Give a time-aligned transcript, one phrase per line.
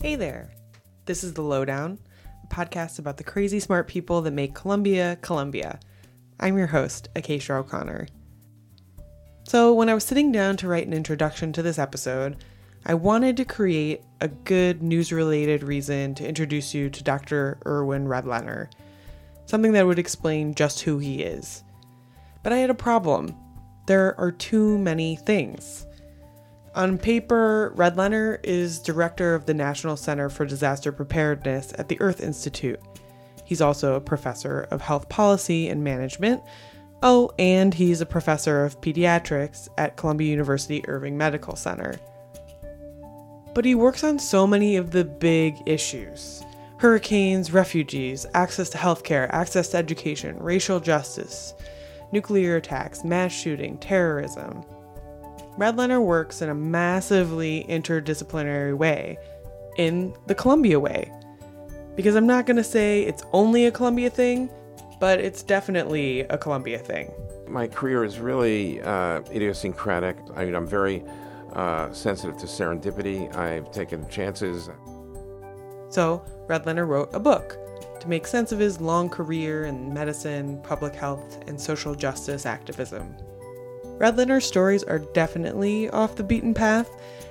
[0.00, 0.52] Hey there.
[1.06, 1.98] This is The Lowdown,
[2.44, 5.80] a podcast about the crazy smart people that make Columbia, Columbia.
[6.38, 8.06] I'm your host, Acacia O'Connor.
[9.42, 12.44] So, when I was sitting down to write an introduction to this episode,
[12.86, 17.58] I wanted to create a good news related reason to introduce you to Dr.
[17.66, 18.70] Irwin Redlener,
[19.46, 21.64] something that would explain just who he is.
[22.44, 23.34] But I had a problem.
[23.88, 25.87] There are too many things.
[26.78, 32.20] On paper, Redlener is director of the National Center for Disaster Preparedness at the Earth
[32.20, 32.78] Institute.
[33.44, 36.40] He's also a professor of health policy and management.
[37.02, 41.98] Oh, and he's a professor of pediatrics at Columbia University Irving Medical Center.
[43.54, 46.44] But he works on so many of the big issues
[46.76, 51.54] hurricanes, refugees, access to healthcare, access to education, racial justice,
[52.12, 54.64] nuclear attacks, mass shooting, terrorism.
[55.58, 59.18] Redlener works in a massively interdisciplinary way,
[59.76, 61.12] in the Columbia way.
[61.96, 64.48] Because I'm not going to say it's only a Columbia thing,
[65.00, 67.12] but it's definitely a Columbia thing.
[67.48, 70.16] My career is really uh, idiosyncratic.
[70.36, 71.02] I mean, I'm very
[71.54, 73.34] uh, sensitive to serendipity.
[73.34, 74.70] I've taken chances.
[75.88, 77.56] So, Redlener wrote a book
[77.98, 83.16] to make sense of his long career in medicine, public health, and social justice activism.
[83.98, 86.88] Redlener's stories are definitely off the beaten path,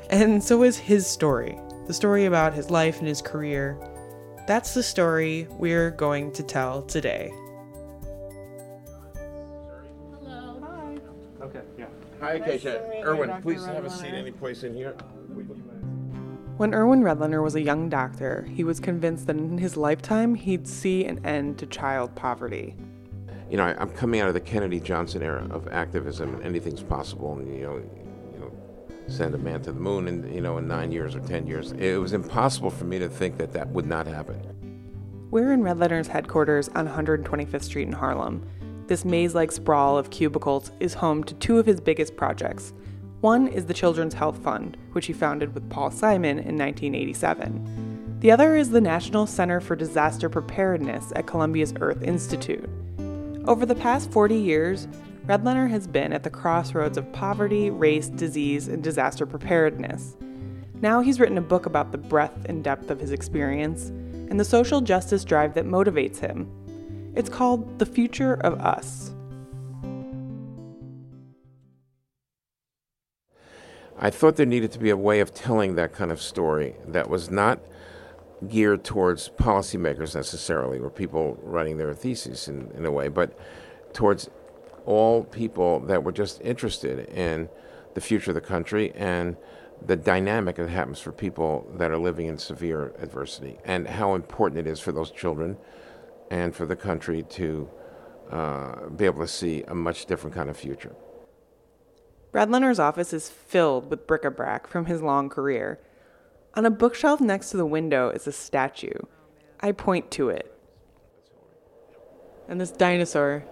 [0.10, 3.78] and so is his story the story about his life and his career.
[4.46, 7.32] That's the story we're going to tell today.
[11.42, 11.86] Okay, yeah.
[12.20, 13.02] Hi, Acacia.
[13.06, 14.92] Irwin, please have a seat any place in here.
[16.58, 20.68] When Irwin Redlener was a young doctor, he was convinced that in his lifetime he'd
[20.68, 22.76] see an end to child poverty
[23.50, 26.84] you know, I, am coming out of the Kennedy Johnson era of activism, and anything's
[26.84, 27.38] possible.
[27.38, 27.76] And you know,
[28.34, 28.52] you know,
[29.08, 31.72] send a man to the moon, in you know, in nine years or ten years.
[31.73, 34.42] It was impossible for me to think that that would not happen.
[35.30, 38.48] We're in Redlener's headquarters on 125th Street in Harlem.
[38.88, 42.73] This maze-like sprawl of cubicles is home to two of his biggest projects.
[43.20, 48.20] One is the Children's Health Fund, which he founded with Paul Simon in 1987.
[48.22, 52.70] The other is the National Center for Disaster Preparedness at Columbia's Earth Institute.
[53.48, 54.90] Over the past 40 years,
[55.26, 60.18] Redlener has been at the crossroads of poverty, race, disease, and disaster preparedness.
[60.82, 63.88] Now he's written a book about the breadth and depth of his experience
[64.30, 66.52] and the social justice drive that motivates him.
[67.16, 69.14] It's called The Future of Us.
[73.98, 77.10] I thought there needed to be a way of telling that kind of story that
[77.10, 77.62] was not
[78.48, 83.37] geared towards policymakers necessarily, or people writing their theses in, in a way, but
[83.93, 84.30] towards
[84.86, 87.49] all people that were just interested in
[87.93, 89.36] the future of the country and
[89.86, 94.59] the dynamic that happens for people that are living in severe adversity and how important
[94.59, 95.58] it is for those children
[96.31, 97.69] and for the country to
[98.31, 100.95] uh, be able to see a much different kind of future.
[102.31, 105.80] Redlener's office is filled with bric-a-brac from his long career.
[106.58, 108.98] On a bookshelf next to the window is a statue.
[109.60, 110.52] I point to it.
[112.50, 113.45] And this dinosaur.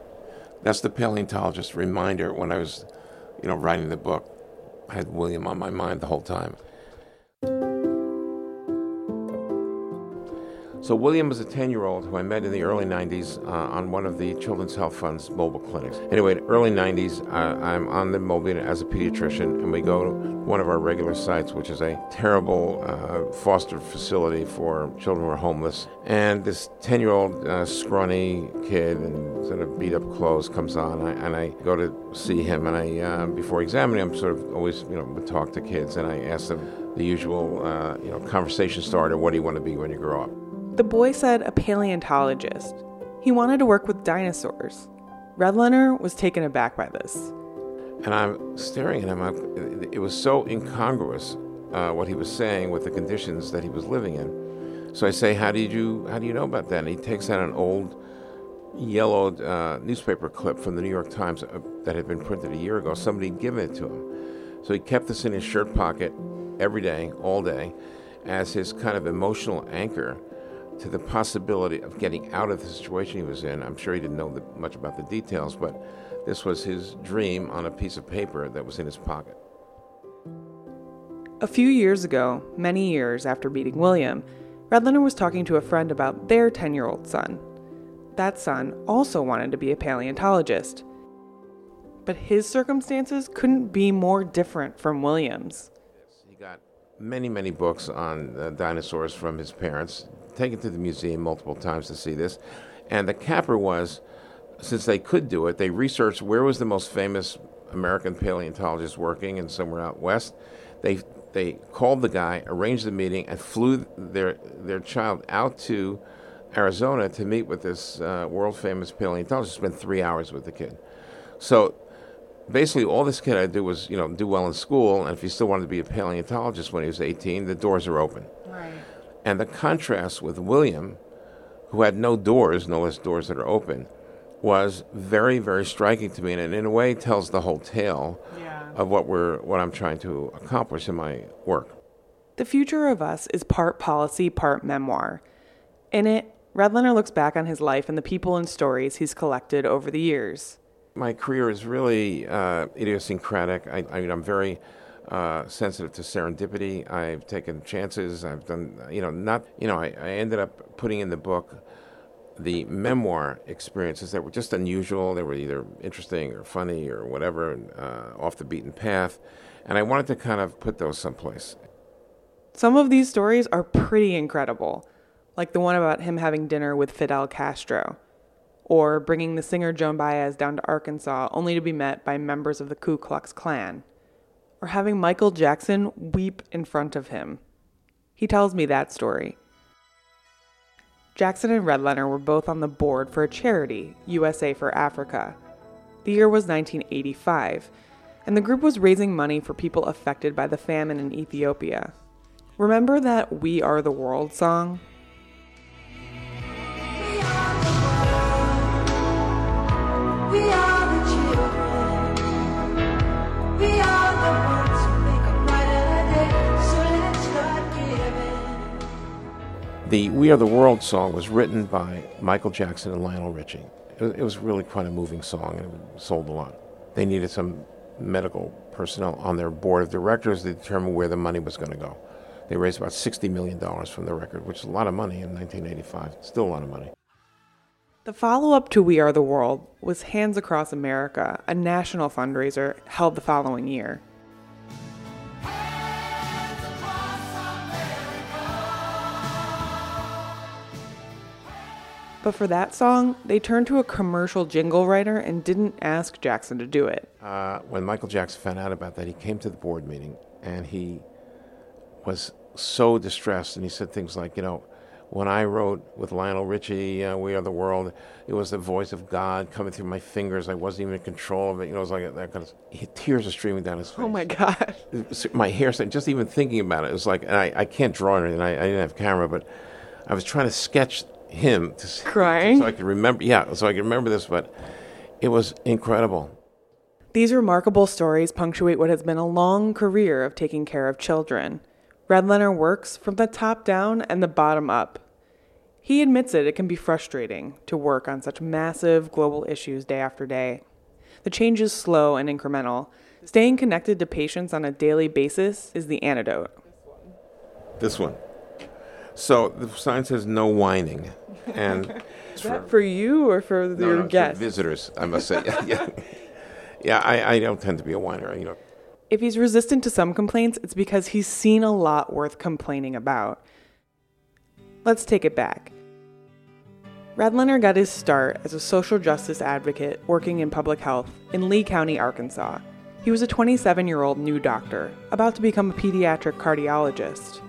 [0.63, 2.83] That's the paleontologist reminder when I was,
[3.43, 4.27] you know, writing the book.
[4.89, 6.55] I had William on my mind the whole time.
[10.85, 14.05] So William was a 10-year-old who I met in the early 90s uh, on one
[14.05, 15.97] of the Children's Health Fund's mobile clinics.
[16.11, 20.11] Anyway, early 90s, uh, I'm on the mobile as a pediatrician, and we go to
[20.11, 25.31] one of our regular sites, which is a terrible uh, foster facility for children who
[25.31, 25.87] are homeless.
[26.05, 31.25] And this 10-year-old uh, scrawny kid in sort of beat-up clothes comes on, and I,
[31.25, 34.83] and I go to see him, and I, uh, before examining him, sort of always,
[34.83, 38.19] you know, would talk to kids, and I ask them the usual, uh, you know,
[38.19, 40.44] conversation starter, what do you want to be when you grow up?
[40.75, 42.75] The boy said a paleontologist.
[43.21, 44.89] He wanted to work with dinosaurs.
[45.37, 47.31] Redlener was taken aback by this.
[48.03, 49.21] And I'm staring at him.
[49.21, 51.37] I'm, it was so incongruous
[51.71, 54.93] uh, what he was saying with the conditions that he was living in.
[54.93, 56.07] So I say, "How did you?
[56.09, 57.95] How do you know about that?" And he takes out an old,
[58.75, 62.57] yellowed uh, newspaper clip from the New York Times uh, that had been printed a
[62.57, 62.93] year ago.
[62.93, 66.13] Somebody had given it to him, so he kept this in his shirt pocket
[66.59, 67.73] every day, all day,
[68.25, 70.17] as his kind of emotional anchor
[70.79, 73.63] to the possibility of getting out of the situation he was in.
[73.63, 75.81] I'm sure he didn't know the, much about the details, but
[76.25, 79.37] this was his dream on a piece of paper that was in his pocket.
[81.41, 84.23] A few years ago, many years after meeting William,
[84.69, 87.39] Redlener was talking to a friend about their 10 year old son.
[88.15, 90.83] That son also wanted to be a paleontologist.
[92.05, 95.71] But his circumstances couldn't be more different from William's.
[96.27, 96.61] He got
[96.99, 101.87] many, many books on uh, dinosaurs from his parents, taken to the museum multiple times
[101.87, 102.39] to see this.
[102.89, 104.01] And the capper was,
[104.61, 107.37] since they could do it, they researched where was the most famous
[107.71, 110.33] American paleontologist working and somewhere out west.
[110.81, 110.99] They
[111.33, 115.99] they called the guy, arranged the meeting, and flew their their child out to
[116.55, 119.55] Arizona to meet with this uh, world famous paleontologist.
[119.55, 120.77] Spent three hours with the kid.
[121.39, 121.75] So
[122.49, 125.15] basically, all this kid had to do was you know do well in school, and
[125.15, 127.99] if he still wanted to be a paleontologist when he was 18, the doors are
[127.99, 128.25] open.
[128.47, 128.71] Right.
[129.25, 130.97] And the contrast with William,
[131.69, 133.87] who had no doors, no less doors that are open,
[134.41, 138.69] was very, very striking to me, and in a way tells the whole tale Yeah.
[138.75, 141.69] of what we're what I'm trying to accomplish in my work.
[142.37, 145.21] The Future of Us is part policy, part memoir.
[145.91, 149.65] In it, Redlener looks back on his life and the people and stories he's collected
[149.65, 150.59] over the years.
[150.93, 153.65] My career is really uh, idiosyncratic.
[153.67, 154.59] I, I mean, I'm very
[155.09, 156.89] uh, sensitive to serendipity.
[156.91, 158.25] I've taken chances.
[158.25, 161.63] I've done, you know, not, you know, I, I ended up putting in the book
[162.37, 165.13] the memoir experiences that were just unusual.
[165.13, 169.19] They were either interesting or funny or whatever, uh, off the beaten path.
[169.65, 171.55] And I wanted to kind of put those someplace.
[172.53, 174.87] Some of these stories are pretty incredible,
[175.35, 177.97] like the one about him having dinner with Fidel Castro,
[178.63, 182.61] or bringing the singer Joan Baez down to Arkansas only to be met by members
[182.61, 183.83] of the Ku Klux Klan,
[184.65, 187.37] or having Michael Jackson weep in front of him.
[188.15, 189.37] He tells me that story.
[191.13, 195.35] Jackson and Redlener were both on the board for a charity, USA for Africa.
[196.03, 197.69] The year was 1985,
[198.25, 201.93] and the group was raising money for people affected by the famine in Ethiopia.
[202.57, 204.79] Remember that We Are the World song?
[219.89, 223.63] The We Are the World song was written by Michael Jackson and Lionel Richie.
[223.99, 226.55] It was, really quite a moving song and it sold a lot.
[226.95, 227.63] They needed some
[227.99, 231.77] medical personnel on their board of directors to determine where the money was going to
[231.77, 231.95] go.
[232.49, 235.35] They raised about $60 million from the record, which is a lot of money in
[235.35, 236.15] 1985.
[236.21, 236.89] Still a lot of money.
[238.05, 242.75] The follow up to We Are the World was Hands Across America, a national fundraiser
[242.87, 244.01] held the following year.
[252.25, 256.57] But for that song, they turned to a commercial jingle writer and didn't ask Jackson
[256.57, 257.07] to do it.
[257.21, 260.65] Uh, when Michael Jackson found out about that, he came to the board meeting and
[260.65, 261.01] he
[262.03, 263.57] was so distressed.
[263.57, 264.63] And he said things like, you know,
[265.11, 267.93] when I wrote with Lionel Richie, uh, We Are the World,
[268.25, 270.49] it was the voice of God coming through my fingers.
[270.49, 271.67] I wasn't even in control of it.
[271.67, 272.95] You know, it was like that kind of.
[272.95, 273.99] Tears are streaming down his face.
[273.99, 274.73] Oh my God.
[275.33, 278.17] My hair, just even thinking about it, it was like, and I, I can't draw
[278.17, 278.41] anything.
[278.41, 279.47] I, I didn't have camera, but
[280.07, 281.03] I was trying to sketch
[281.35, 282.59] him to, Crying?
[282.59, 283.23] so I could remember.
[283.23, 284.53] Yeah, so I can remember this, but
[285.21, 286.31] it was incredible.
[287.13, 291.61] These remarkable stories punctuate what has been a long career of taking care of children.
[292.09, 294.99] Redlener works from the top down and the bottom up.
[295.81, 299.99] He admits it, it can be frustrating to work on such massive global issues day
[299.99, 300.63] after day.
[301.23, 302.87] The change is slow and incremental.
[303.23, 306.51] Staying connected to patients on a daily basis is the antidote.
[307.79, 308.15] This one.
[309.15, 311.11] So the sign says no whining,
[311.53, 312.03] and
[312.35, 314.39] Is that for you or for no, your no, guests?
[314.39, 315.41] visitors, I must say.
[315.45, 315.89] Yeah, yeah.
[316.83, 318.35] Yeah, I, I don't tend to be a whiner.
[318.37, 318.57] You know,
[319.09, 323.43] If he's resistant to some complaints, it's because he's seen a lot worth complaining about.
[324.83, 325.71] Let's take it back.
[327.15, 331.63] Redlener got his start as a social justice advocate working in public health in Lee
[331.63, 332.59] County, Arkansas.
[333.03, 337.39] He was a 27 year old new doctor, about to become a pediatric cardiologist.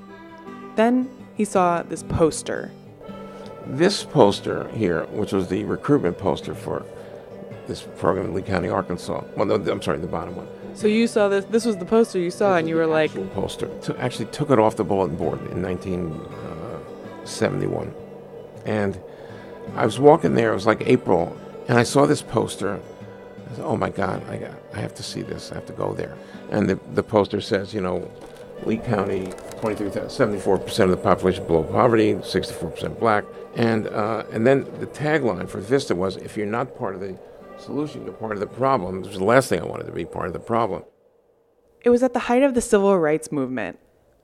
[0.76, 2.70] Then he saw this poster.
[3.66, 6.84] this poster here, which was the recruitment poster for
[7.66, 9.24] this program in Lee County, Arkansas.
[9.36, 10.46] Well, no, I'm sorry, the bottom one.
[10.74, 13.66] So you saw this, this was the poster you saw, and you were like, poster.
[13.82, 17.88] To, actually took it off the bulletin board in 1971.
[17.88, 17.92] Uh,
[18.64, 19.00] and
[19.74, 21.36] I was walking there, it was like April,
[21.68, 22.80] and I saw this poster.
[23.50, 25.92] I said, oh my God, I, I have to see this, I have to go
[25.92, 26.16] there.
[26.50, 28.08] And the, the poster says, you know,
[28.64, 33.24] Lee County, 23,000, 74% of the population below poverty, 64% black.
[33.54, 37.18] And, uh, and then the tagline for Vista was, if you're not part of the
[37.58, 39.02] solution, you're part of the problem.
[39.02, 40.84] This was the last thing I wanted to be part of the problem.
[41.82, 43.78] It was at the height of the civil rights movement.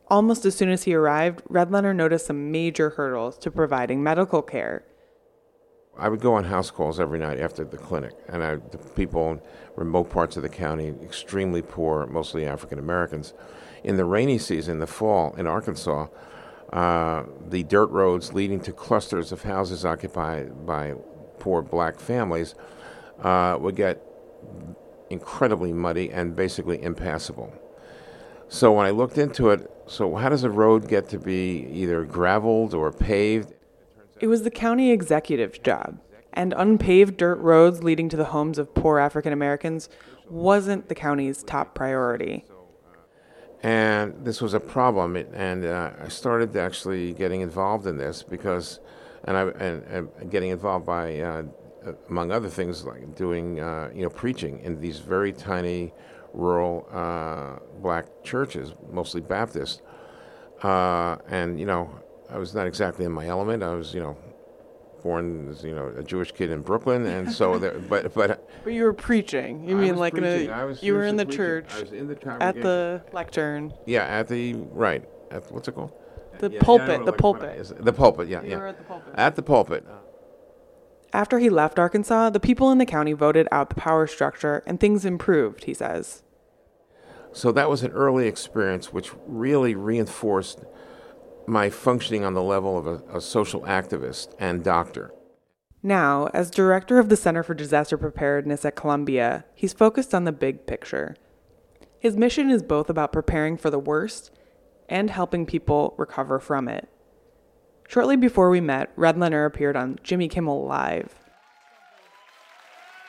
[0.09, 4.85] Almost as soon as he arrived, Redlener noticed some major hurdles to providing medical care.
[5.97, 9.31] I would go on house calls every night after the clinic, and I, the people
[9.33, 9.41] in
[9.77, 13.35] remote parts of the county, extremely poor, mostly African Americans.
[13.85, 16.07] In the rainy season, the fall in Arkansas,
[16.73, 20.95] uh, the dirt roads leading to clusters of houses occupied by
[21.39, 22.55] poor black families
[23.21, 24.01] uh, would get
[25.11, 27.53] incredibly muddy and basically impassable.
[28.49, 32.05] So when I looked into it, so how does a road get to be either
[32.05, 33.53] graveled or paved?
[34.21, 35.99] It was the county executive's job,
[36.33, 39.89] and unpaved dirt roads leading to the homes of poor African Americans
[40.29, 42.45] wasn't the county's top priority.
[43.63, 48.23] And this was a problem, it- and uh, I started actually getting involved in this
[48.23, 48.81] because,
[49.25, 49.85] and I and,
[50.19, 51.43] and getting involved by, uh,
[52.09, 55.93] among other things, like doing uh, you know preaching in these very tiny
[56.33, 59.83] rural uh, black churches, mostly Baptist.
[60.63, 61.91] Uh, and you know,
[62.31, 63.63] I was not exactly in my element.
[63.63, 64.17] I was you know
[65.03, 68.73] born as you know a Jewish kid in Brooklyn, and so there, but but But
[68.73, 69.69] you were preaching.
[69.69, 70.51] You I mean was like in preaching.
[70.51, 71.75] a I was you were in the seriously church.
[71.77, 75.05] I was in the at the lectern, Yeah, at the right.
[75.31, 75.93] At what's it called?
[76.39, 77.49] the Yeah, yeah, pulpit, know, the like, pulpit.
[77.51, 77.75] what is?
[77.79, 78.29] The pulpit.
[78.29, 78.57] Yeah, You yeah.
[78.57, 79.15] were at the pulpit.
[79.17, 79.87] At the pulpit.
[81.13, 84.81] After he left Arkansas, the people in the county voted out the power structure and
[84.81, 86.23] things improved, he says.
[87.33, 90.65] So that was an early experience, which really reinforced
[91.47, 95.13] my functioning on the level of a, a social activist and doctor.
[95.83, 100.33] Now, as director of the Center for Disaster Preparedness at Columbia, he's focused on the
[100.33, 101.17] big picture.
[101.99, 104.31] His mission is both about preparing for the worst
[104.89, 106.89] and helping people recover from it.
[107.89, 111.22] Shortly before we met, Redlener appeared on Jimmy Kimmel Live.